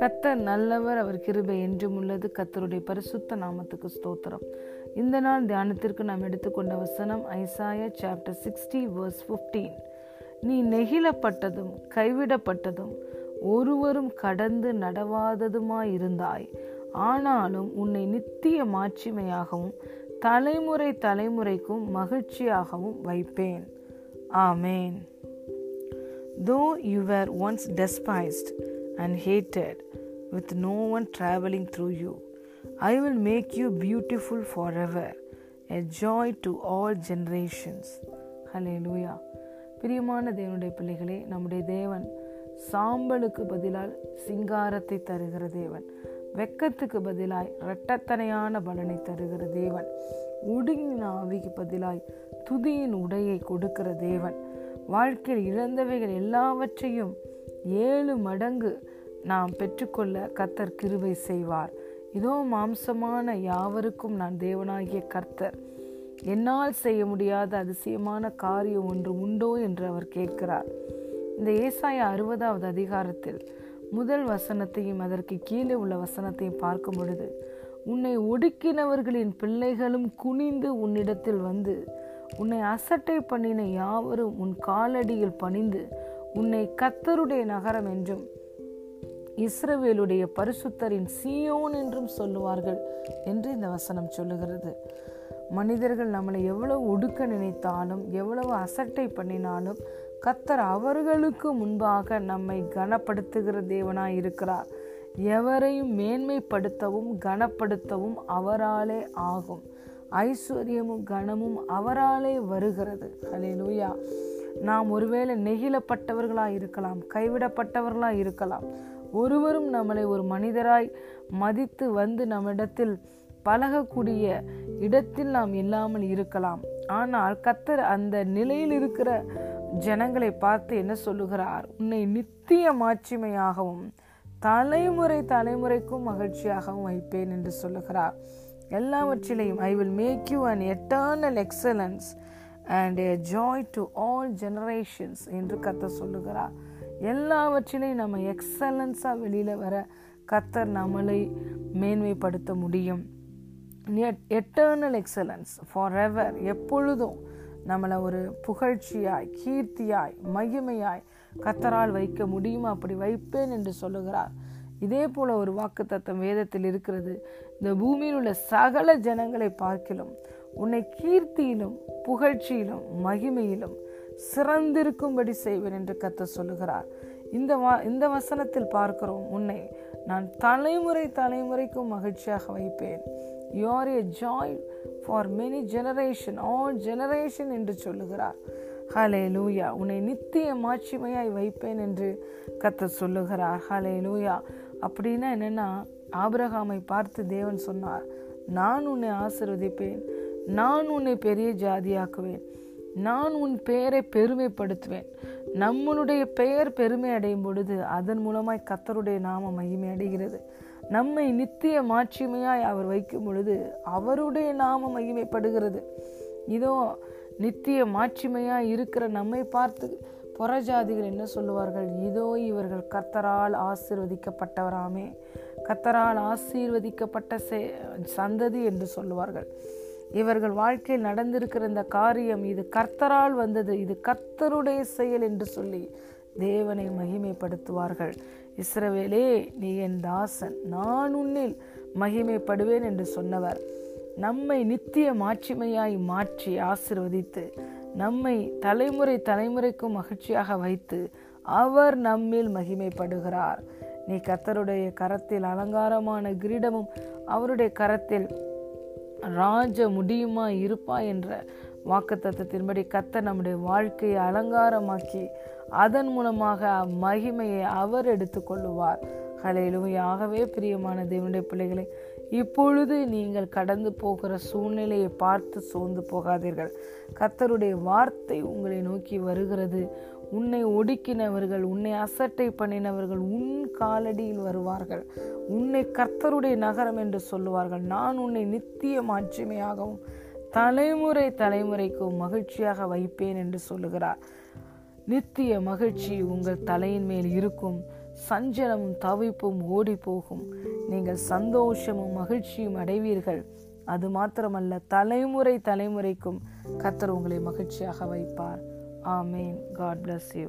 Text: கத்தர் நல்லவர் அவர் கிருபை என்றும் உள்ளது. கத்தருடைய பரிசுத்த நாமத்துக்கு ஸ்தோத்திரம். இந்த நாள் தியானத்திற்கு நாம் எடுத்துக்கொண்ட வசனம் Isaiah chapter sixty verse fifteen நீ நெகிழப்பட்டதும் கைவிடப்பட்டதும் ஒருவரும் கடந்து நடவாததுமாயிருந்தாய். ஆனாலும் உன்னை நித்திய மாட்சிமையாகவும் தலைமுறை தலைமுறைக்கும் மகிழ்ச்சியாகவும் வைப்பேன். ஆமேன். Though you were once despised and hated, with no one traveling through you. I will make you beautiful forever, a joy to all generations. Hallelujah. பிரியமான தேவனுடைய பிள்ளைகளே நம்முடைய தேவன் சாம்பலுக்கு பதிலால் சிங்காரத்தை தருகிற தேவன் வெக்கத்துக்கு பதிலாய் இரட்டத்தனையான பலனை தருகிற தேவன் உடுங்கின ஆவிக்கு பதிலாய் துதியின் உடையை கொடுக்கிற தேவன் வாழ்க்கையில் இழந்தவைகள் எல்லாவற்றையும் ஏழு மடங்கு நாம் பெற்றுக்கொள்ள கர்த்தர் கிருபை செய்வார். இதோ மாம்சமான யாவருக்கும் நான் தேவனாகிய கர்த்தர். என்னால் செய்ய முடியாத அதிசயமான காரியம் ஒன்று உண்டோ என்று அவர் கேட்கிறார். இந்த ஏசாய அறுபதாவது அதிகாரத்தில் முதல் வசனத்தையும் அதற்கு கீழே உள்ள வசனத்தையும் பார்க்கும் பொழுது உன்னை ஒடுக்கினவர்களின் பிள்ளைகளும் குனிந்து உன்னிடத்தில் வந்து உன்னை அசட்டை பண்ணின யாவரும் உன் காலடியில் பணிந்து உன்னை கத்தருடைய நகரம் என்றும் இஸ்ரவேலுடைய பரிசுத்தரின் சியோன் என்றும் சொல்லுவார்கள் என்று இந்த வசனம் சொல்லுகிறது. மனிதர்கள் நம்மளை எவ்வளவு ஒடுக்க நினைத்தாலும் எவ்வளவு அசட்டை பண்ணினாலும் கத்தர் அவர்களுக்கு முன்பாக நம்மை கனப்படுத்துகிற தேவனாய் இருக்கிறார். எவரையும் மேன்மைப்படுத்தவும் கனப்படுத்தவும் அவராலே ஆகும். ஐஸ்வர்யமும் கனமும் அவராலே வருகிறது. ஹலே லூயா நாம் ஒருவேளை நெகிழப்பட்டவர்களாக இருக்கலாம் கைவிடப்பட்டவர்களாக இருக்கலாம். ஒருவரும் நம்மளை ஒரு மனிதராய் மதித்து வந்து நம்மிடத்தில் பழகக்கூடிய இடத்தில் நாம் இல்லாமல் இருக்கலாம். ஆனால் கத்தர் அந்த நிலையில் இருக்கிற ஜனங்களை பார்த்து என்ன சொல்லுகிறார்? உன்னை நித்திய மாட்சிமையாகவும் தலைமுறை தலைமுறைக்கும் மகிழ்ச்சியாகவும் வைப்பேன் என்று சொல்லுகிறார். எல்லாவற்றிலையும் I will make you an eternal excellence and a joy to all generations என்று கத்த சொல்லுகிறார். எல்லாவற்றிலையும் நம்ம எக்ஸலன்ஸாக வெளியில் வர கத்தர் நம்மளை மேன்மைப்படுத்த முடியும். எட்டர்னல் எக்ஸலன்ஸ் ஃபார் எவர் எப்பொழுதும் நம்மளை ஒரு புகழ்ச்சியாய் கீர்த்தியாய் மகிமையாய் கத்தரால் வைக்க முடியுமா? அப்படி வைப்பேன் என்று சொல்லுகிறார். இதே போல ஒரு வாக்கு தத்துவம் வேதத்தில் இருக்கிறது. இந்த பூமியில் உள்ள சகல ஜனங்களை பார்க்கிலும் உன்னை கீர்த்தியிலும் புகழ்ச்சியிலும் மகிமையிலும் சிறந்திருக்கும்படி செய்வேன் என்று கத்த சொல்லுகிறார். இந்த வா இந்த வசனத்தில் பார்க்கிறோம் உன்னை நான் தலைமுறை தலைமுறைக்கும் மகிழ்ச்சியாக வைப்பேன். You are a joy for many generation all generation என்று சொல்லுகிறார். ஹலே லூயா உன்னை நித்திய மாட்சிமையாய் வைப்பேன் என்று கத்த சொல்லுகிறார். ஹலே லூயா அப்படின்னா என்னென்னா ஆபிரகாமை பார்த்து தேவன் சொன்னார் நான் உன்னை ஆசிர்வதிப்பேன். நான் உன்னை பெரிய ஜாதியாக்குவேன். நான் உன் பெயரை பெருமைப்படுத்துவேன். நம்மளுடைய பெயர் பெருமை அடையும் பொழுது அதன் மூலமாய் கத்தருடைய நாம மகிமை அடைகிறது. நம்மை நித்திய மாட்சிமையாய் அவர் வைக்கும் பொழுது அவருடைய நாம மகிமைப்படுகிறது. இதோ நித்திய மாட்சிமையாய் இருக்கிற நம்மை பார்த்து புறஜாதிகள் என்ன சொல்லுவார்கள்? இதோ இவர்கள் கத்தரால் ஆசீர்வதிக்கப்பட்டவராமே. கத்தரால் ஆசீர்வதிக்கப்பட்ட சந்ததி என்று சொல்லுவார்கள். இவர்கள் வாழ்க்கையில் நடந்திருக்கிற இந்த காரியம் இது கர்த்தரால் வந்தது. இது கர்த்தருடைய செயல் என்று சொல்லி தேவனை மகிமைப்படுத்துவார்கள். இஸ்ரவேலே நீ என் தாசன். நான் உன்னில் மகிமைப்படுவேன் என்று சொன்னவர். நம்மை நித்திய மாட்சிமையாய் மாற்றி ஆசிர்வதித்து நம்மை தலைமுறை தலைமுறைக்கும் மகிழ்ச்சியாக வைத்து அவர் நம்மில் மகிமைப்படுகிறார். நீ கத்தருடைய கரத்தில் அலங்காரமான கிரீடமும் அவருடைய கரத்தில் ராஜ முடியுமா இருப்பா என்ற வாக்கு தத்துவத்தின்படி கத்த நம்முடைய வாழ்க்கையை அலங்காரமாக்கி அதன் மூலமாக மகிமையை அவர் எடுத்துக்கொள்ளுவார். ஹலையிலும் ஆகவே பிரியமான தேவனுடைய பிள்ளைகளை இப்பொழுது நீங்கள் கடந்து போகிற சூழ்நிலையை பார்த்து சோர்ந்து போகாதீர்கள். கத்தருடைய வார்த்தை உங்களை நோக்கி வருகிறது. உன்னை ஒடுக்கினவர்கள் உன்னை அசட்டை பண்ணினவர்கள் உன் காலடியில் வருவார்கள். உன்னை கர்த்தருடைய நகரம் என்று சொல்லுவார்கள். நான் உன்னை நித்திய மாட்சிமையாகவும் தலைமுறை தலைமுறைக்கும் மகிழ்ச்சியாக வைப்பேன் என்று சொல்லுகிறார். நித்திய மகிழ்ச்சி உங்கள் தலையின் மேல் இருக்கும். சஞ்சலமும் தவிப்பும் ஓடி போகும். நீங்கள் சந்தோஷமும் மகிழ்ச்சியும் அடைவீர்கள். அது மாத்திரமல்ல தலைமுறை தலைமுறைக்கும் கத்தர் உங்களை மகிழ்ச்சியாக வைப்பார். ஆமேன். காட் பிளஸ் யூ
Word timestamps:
கத்தர் 0.00 0.34
நல்லவர் 0.34 0.98
அவர் 0.98 1.20
கிருபை 1.20 1.60
என்றும் 1.60 1.96
உள்ளது. 1.96 2.32
கத்தருடைய 2.38 2.80
பரிசுத்த 2.80 3.36
நாமத்துக்கு 3.36 3.86
ஸ்தோத்திரம். 3.86 4.44
இந்த 4.94 5.20
நாள் 5.20 5.44
தியானத்திற்கு 5.44 6.02
நாம் 6.02 6.22
எடுத்துக்கொண்ட 6.22 6.74
வசனம் 6.74 7.24
Isaiah 7.30 7.92
chapter 8.02 8.36
sixty 8.44 8.88
verse 8.96 9.22
fifteen 9.28 9.72
நீ 10.40 10.62
நெகிழப்பட்டதும் 10.62 11.72
கைவிடப்பட்டதும் 11.94 12.94
ஒருவரும் 13.40 14.14
கடந்து 14.14 14.72
நடவாததுமாயிருந்தாய். 14.72 16.48
ஆனாலும் 16.92 17.76
உன்னை 17.76 18.06
நித்திய 18.06 18.64
மாட்சிமையாகவும் 18.64 19.72
தலைமுறை 20.20 20.92
தலைமுறைக்கும் 20.92 21.96
மகிழ்ச்சியாகவும் 21.96 23.00
வைப்பேன். 23.02 23.66
ஆமேன். 24.32 25.10
Though 26.45 26.59
you 26.83 26.99
were 27.03 27.29
once 27.39 27.65
despised 27.73 28.49
and 28.97 29.15
hated, 29.17 29.77
with 30.31 30.55
no 30.67 30.75
one 30.95 31.05
traveling 31.11 31.65
through 31.67 31.93
you. 32.03 32.13
I 32.81 32.99
will 32.99 33.19
make 33.29 33.49
you 33.55 33.67
beautiful 33.85 34.41
forever, 34.45 35.07
a 35.69 35.81
joy 36.01 36.25
to 36.41 36.51
all 36.63 36.93
generations. 37.09 37.87
Hallelujah. 38.53 39.17
பிரியமான 39.81 40.31
தேவனுடைய 40.31 40.71
பிள்ளைகளே 40.73 41.17
நம்முடைய 41.29 41.63
தேவன் 41.63 42.05
சாம்பலுக்கு 42.71 43.43
பதிலால் 43.45 43.91
சிங்காரத்தை 44.25 44.97
தருகிற 45.09 45.43
தேவன் 45.49 45.85
வெக்கத்துக்கு 46.35 46.99
பதிலாய் 46.99 47.51
இரட்டத்தனையான 47.63 48.61
பலனை 48.63 48.97
தருகிற 49.09 49.43
தேவன் 49.53 49.87
உடுங்கின 50.55 51.03
ஆவிக்கு 51.19 51.51
பதிலாய் 51.59 52.01
துதியின் 52.49 52.95
உடையை 52.95 53.37
கொடுக்கிற 53.43 53.89
தேவன் 53.93 54.37
வாழ்க்கையில் 54.88 55.54
இழந்தவைகள் 55.54 56.14
எல்லாவற்றையும் 56.14 57.14
ஏழு 57.64 58.16
மடங்கு 58.16 58.88
நாம் 59.24 59.52
பெற்றுக்கொள்ள 59.58 60.28
கர்த்தர் 60.28 60.74
கிருபை 60.74 61.14
செய்வார். 61.14 61.72
இதோ 62.12 62.44
மாம்சமான 62.52 63.34
யாவருக்கும் 63.36 64.14
நான் 64.14 64.36
தேவனாகிய 64.38 65.06
கர்த்தர். 65.06 65.58
என்னால் 66.22 66.72
செய்ய 66.72 67.06
முடியாத 67.06 67.56
அதிசயமான 67.56 68.30
காரியம் 68.30 68.86
ஒன்று 68.86 69.20
உண்டோ 69.20 69.56
என்று 69.56 69.86
அவர் 69.86 70.08
கேட்கிறார். 70.08 70.66
இந்த 71.38 71.50
ஏசாய 71.50 71.98
அறுபதாவது 72.14 72.66
அதிகாரத்தில் 72.66 73.40
முதல் 73.92 74.24
வசனத்தையும் 74.24 74.98
அதற்கு 74.98 75.38
கீழே 75.38 75.74
உள்ள 75.74 75.96
வசனத்தையும் 75.96 76.58
பார்க்கும் 76.58 76.94
பொழுது 76.96 77.26
உன்னை 77.84 78.18
ஒடுக்கினவர்களின் 78.18 79.32
பிள்ளைகளும் 79.38 80.14
குனிந்து 80.14 80.80
உன்னிடத்தில் 80.80 81.40
வந்து 81.40 81.88
உன்னை 82.38 82.60
அசட்டை 82.60 83.20
பண்ணின 83.20 83.66
யாவரும் 83.66 84.38
உன் 84.38 84.54
காலடியில் 84.66 85.38
பணிந்து 85.38 85.88
உன்னை 86.34 86.74
கத்தருடைய 86.82 87.44
நகரம் 87.44 87.90
என்றும் 87.90 88.24
இஸ்ரவேலுடைய 89.36 90.26
பரிசுத்தரின் 90.36 91.08
சியோன் 91.22 91.74
என்றும் 91.74 92.06
சொல்லுவார்கள் 92.06 92.80
என்று 93.24 93.50
இந்த 93.50 93.68
வசனம் 93.68 94.10
சொல்லுகிறது. 94.10 94.76
மனிதர்கள் 95.50 96.10
நம்மளை 96.10 96.44
எவ்வளவு 96.44 96.98
ஒடுக்க 96.98 97.26
நினைத்தாலும் 97.26 98.10
எவ்வளவு 98.10 98.52
அசட்டை 98.52 99.08
பண்ணினாலும் 99.08 99.76
கத்தர் 100.26 100.62
அவர்களுக்கு 100.74 101.52
முன்பாக 101.52 102.18
நம்மை 102.18 102.62
கனப்படுத்துகிற 102.62 103.62
தேவனாய் 103.66 104.14
இருக்கிறார். 104.14 104.66
எவரையும் 105.16 105.98
மேன்மைப்படுத்தவும் 105.98 107.10
கனப்படுத்தவும் 107.24 108.14
அவராலே 108.28 109.12
ஆகும். 109.12 109.62
ஐஸ்வர்யமும் 110.12 111.02
கனமும் 111.02 111.58
அவராலே 111.78 112.34
வருகிறது. 112.46 113.18
ஹலே 113.32 113.52
லூயா 113.60 113.90
நாம் 114.62 114.90
ஒருவேளை 114.90 115.34
நெகிழப்பட்டவர்களாக 115.36 116.48
இருக்கலாம் 116.48 117.00
கைவிடப்பட்டவர்களாக 117.14 118.12
இருக்கலாம். 118.12 118.64
ஒருவரும் 119.12 119.74
நம்மளை 119.74 120.04
ஒரு 120.04 120.22
மனிதராய் 120.22 120.92
மதித்து 121.28 121.92
வந்து 121.92 122.26
நம்மிடத்தில் 122.26 123.00
பழகக்கூடிய 123.44 124.42
இடத்தில் 124.78 125.30
நாம் 125.30 125.54
இல்லாமல் 125.54 126.02
இருக்கலாம். 126.02 126.60
ஆனால் 126.86 127.40
கத்தர் 127.40 127.82
அந்த 127.94 128.24
நிலையில் 128.24 128.70
இருக்கிற 128.70 129.24
ஜனங்களை 129.78 130.30
பார்த்து 130.30 130.76
என்ன 130.76 130.94
சொல்லுகிறார்? 130.94 131.66
உன்னை 131.78 132.06
நித்திய 132.06 132.72
மாட்சிமையாகவும் 132.72 133.84
தலைமுறை 134.40 135.18
தலைமுறைக்கும் 135.34 136.08
மகிழ்ச்சியாகவும் 136.10 136.86
வைப்பேன் 136.88 137.30
என்று 137.30 137.50
சொல்லுகிறார். 137.50 138.16
எல்லாவற்றிலையும் 138.78 139.62
I 139.68 139.74
will 139.78 139.96
make 140.02 140.30
you 140.34 140.40
an 140.52 140.64
eternal 140.74 141.38
excellence 141.44 142.06
and 142.80 142.98
a 142.98 143.10
joy 143.32 143.64
to 143.70 143.82
all 143.92 144.30
generations 144.42 145.22
என்று 145.30 145.56
கத்த 145.58 145.90
சொல்லுகிறார். 146.00 146.54
எல்லாவற்றிலையும் 147.12 148.00
நம்ம 148.02 148.20
எக்ஸலன்ஸாக 148.32 149.18
வெளியில் 149.18 149.60
வர 149.64 149.86
கத்தர் 150.32 150.70
நம்மளை 150.78 151.18
மேன்மைப்படுத்த 151.80 152.54
முடியும். 152.54 153.02
எட்டர்னல் 154.38 154.96
எக்ஸலன்ஸ் 155.00 155.52
ஃபார் 155.72 155.96
எவர் 155.96 156.36
எப்பொழுதும் 156.52 157.18
நம்மளை 157.66 157.96
ஒரு 158.00 158.20
புகழ்ச்சியாய் 158.46 159.28
கீர்த்தியாய் 159.40 160.14
மகிமையாய் 160.34 161.02
கத்தரால் 161.44 161.90
வைக்க 161.90 162.26
முடியுமா? 162.26 162.70
அப்படி 162.70 162.94
வைப்பேன் 162.94 163.50
என்று 163.50 163.72
சொல்லுகிறார். 163.72 164.32
இதே 164.86 165.04
போல 165.14 165.36
ஒரு 165.42 165.52
வாக்கு 165.58 165.82
தத்துவம் 165.86 166.24
வேதத்தில் 166.26 166.66
இருக்கிறது. 166.70 167.14
இந்த 167.58 167.70
பூமியில் 167.80 168.18
உள்ள 168.20 168.32
சகல 168.52 168.94
ஜனங்களை 169.06 169.48
பார்க்கிலும் 169.62 170.12
உன்னை 170.62 170.80
கீர்த்தியிலும் 171.00 171.76
புகழ்ச்சியிலும் 172.06 172.84
மகிமையிலும் 173.06 173.76
சிறந்திருக்கும்படி 174.30 175.34
செய்வேன் 175.46 175.76
என்று 175.78 175.94
கத்த 176.02 176.22
சொல்லுகிறார். 176.36 176.88
இந்த 177.38 177.52
வா 177.56 177.74
இந்த 177.90 178.04
வசனத்தில் 178.08 178.72
பார்க்கிறோம் 178.76 179.26
உன்னை 179.36 179.60
நான் 180.06 180.26
தலைமுறை 180.44 181.04
தலைமுறைக்கும் 181.20 181.92
மகிழ்ச்சியாக 181.94 182.44
வைப்பேன். 182.56 183.02
You 183.58 183.66
are 183.78 183.90
a 183.96 184.00
joy 184.20 184.54
for 185.04 185.30
many 185.38 185.60
generation 185.74 186.38
all 186.50 186.76
generation 186.88 187.50
என்று 187.58 187.74
சொல்லுகிறார். 187.84 188.38
ஹலே 188.94 189.22
லூயா 189.36 189.68
உன்னை 189.80 189.98
நித்திய 190.08 190.48
மாட்சிமையாய் 190.64 191.30
வைப்பேன் 191.38 191.80
என்று 191.86 192.08
கத்த 192.62 192.90
சொல்லுகிறார். 193.00 193.60
ஹலே 193.68 193.94
லூயா 194.06 194.36
அப்படின்னா 194.86 195.28
என்னென்னா 195.36 195.68
ஆபிரகாமை 196.16 196.80
பார்த்து 196.86 197.26
தேவன் 197.26 197.56
சொன்னார் 197.56 198.04
நான் 198.46 198.86
உன்னை 198.86 199.08
ஆசிர்வதிப்பேன். 199.08 200.00
நான் 200.46 200.88
உன்னை 200.88 201.16
பெரிய 201.16 201.48
ஜாதியாக்குவேன். 201.52 202.42
நான் 202.94 203.32
உன் 203.32 203.62
பெயரை 203.62 204.00
பெருமைப்படுத்துவேன். 204.16 205.06
நம்மளுடைய 205.54 206.24
பெயர் 206.24 206.72
பெருமை 206.72 207.10
அடையும் 207.10 207.42
பொழுது 207.42 207.84
அதன் 207.84 208.26
மூலமாய் 208.26 208.66
கத்தருடைய 208.70 209.20
நாம 209.20 209.50
மகிமை 209.50 209.88
அடைகிறது. 209.88 210.40
நம்மை 210.88 211.30
நித்திய 211.30 211.82
மாட்சிமையாய் 211.82 212.62
அவர் 212.62 212.84
வைக்கும் 212.84 213.24
பொழுது 213.24 213.70
அவருடைய 213.84 214.52
நாம 214.52 215.00
மகிமைப்படுகிறது. 215.00 215.80
இதோ 216.46 216.98
நித்திய 217.38 217.84
மாட்சிமையாய் 217.84 218.70
இருக்கிற 218.74 219.08
நம்மை 219.08 219.44
பார்த்து 219.44 219.88
புறஜாதிகள் 220.38 221.10
என்ன 221.12 221.24
சொல்லுவார்கள்? 221.36 221.88
இதோ 222.08 222.26
இவர்கள் 222.50 222.84
கத்தரால் 222.94 223.56
ஆசீர்வதிக்கப்பட்டவராமே. 223.70 225.06
கத்தரால் 225.68 226.20
ஆசீர்வதிக்கப்பட்ட 226.30 227.38
சந்ததி 228.16 228.60
என்று 228.70 228.86
சொல்லுவார்கள். 228.96 229.48
இவர்கள் 230.20 230.54
வாழ்க்கையில் 230.62 231.06
நடந்திருக்கிற 231.08 231.68
இந்த 231.72 231.84
காரியம் 231.98 232.44
இது 232.52 232.62
கர்த்தரால் 232.76 233.34
வந்தது. 233.42 233.74
இது 233.84 233.94
கர்த்தருடைய 234.08 234.80
செயல் 234.96 235.26
என்று 235.28 235.46
சொல்லி 235.56 235.82
தேவனை 236.46 236.86
மகிமைப்படுத்துவார்கள். 237.00 238.14
இஸ்ரவேலே 238.62 239.26
நீ 239.60 239.70
என் 239.86 240.00
தாசன். 240.08 240.56
நான் 240.74 241.14
உன்னில் 241.20 241.54
மகிமைப்படுவேன் 242.02 242.84
என்று 242.90 243.06
சொன்னவர். 243.16 243.60
நம்மை 244.24 244.58
நித்திய 244.70 245.08
மாட்சிமையாய் 245.20 245.94
மாற்றி 246.10 246.52
ஆசிர்வதித்து 246.70 247.44
நம்மை 247.94 248.58
தலைமுறை 248.60 249.22
தலைமுறைக்கும் 249.24 249.92
மகிழ்ச்சியாக 249.92 250.56
வைத்து 250.56 251.10
அவர் 251.42 251.96
நம்மில் 251.96 252.48
மகிமைப்படுகிறார். 252.48 253.58
நீ 254.06 254.14
கத்தருடைய 254.14 254.92
கரத்தில் 254.92 255.42
அலங்காரமான 255.42 256.30
கிரீடமும் 256.30 256.86
அவருடைய 257.26 257.70
கரத்தில் 257.70 258.26
ராஜ 259.20 259.88
முடியுமா 259.88 260.48
இருப்பா 260.48 261.06
என்ற 261.06 261.44
வாக்கு 261.84 262.18
தத்துவத்தின்படி 262.22 262.86
கத்த 262.86 263.20
நம்முடைய 263.20 263.56
வாழ்க்கையை 263.56 264.22
அலங்காரமாக்கி 264.22 265.28
அதன் 265.68 266.08
மூலமாக 266.08 266.86
மகிமையை 267.02 267.62
அவர் 267.62 268.16
எடுத்துக்கொள்ளுவார். 268.16 268.98
ஹலையிலும் 269.42 269.98
ஆகவே 269.98 270.46
பிரியமான 270.46 271.04
தேவனுடைய 271.04 271.40
பிள்ளைகளை 271.40 271.88
இப்பொழுது 272.40 272.96
நீங்கள் 273.06 273.54
கடந்து 273.56 273.90
போகிற 273.92 274.32
சூழ்நிலையை 274.38 275.08
பார்த்து 275.08 275.60
சோர்ந்து 275.60 276.02
போகாதீர்கள். 276.12 276.72
கத்தருடைய 277.18 277.74
வார்த்தை 277.82 278.38
உங்களை 278.42 278.78
நோக்கி 278.80 279.18
வருகிறது. 279.18 279.82
உன்னை 280.30 280.60
ஒடுக்கினவர்கள் 280.64 281.62
உன்னை 281.62 281.92
அசட்டை 281.92 282.48
பண்ணினவர்கள் 282.50 283.22
உன் 283.36 283.70
காலடியில் 283.80 284.42
வருவார்கள். 284.42 285.04
உன்னை 285.48 285.82
கர்த்தருடைய 285.98 286.56
நகரம் 286.56 286.96
என்று 286.96 287.20
சொல்லுவார்கள். 287.20 287.82
நான் 287.94 288.18
உன்னை 288.18 288.44
நித்திய 288.44 289.02
மாட்சிமையாகவும் 289.02 290.00
தலைமுறை 290.50 291.26
தலைமுறைக்கும் 291.42 292.16
மகிழ்ச்சியாக 292.16 292.86
வைப்பேன் 292.86 293.36
என்று 293.36 293.58
சொல்லுகிறார். 293.58 294.22
நித்திய 295.06 295.60
மகிழ்ச்சி 295.60 296.16
உங்கள் 296.34 296.64
தலையின் 296.64 297.06
மேல் 297.06 297.30
இருக்கும். 297.30 297.78
சஞ்சலமும் 298.28 298.96
தவிப்பும் 298.98 299.62
ஓடி 299.62 299.96
போகும். 299.96 300.44
நீங்கள் 300.88 301.16
சந்தோஷமும் 301.16 302.12
மகிழ்ச்சியும் 302.12 302.74
அடைவீர்கள். 302.74 303.44
அது 303.84 304.08
மாத்திரமல்ல 304.08 304.78
தலைமுறை 304.86 305.58
தலைமுறைக்கும் 305.58 306.40
கத்தர் 306.78 307.14
உங்களை 307.16 307.40
மகிழ்ச்சியாக 307.40 308.04
வைப்பார். 308.04 308.60
ஆமேன். 309.04 309.72
காட் 309.72 309.98
பிளஸ் 310.04 310.32
யூ 310.34 310.48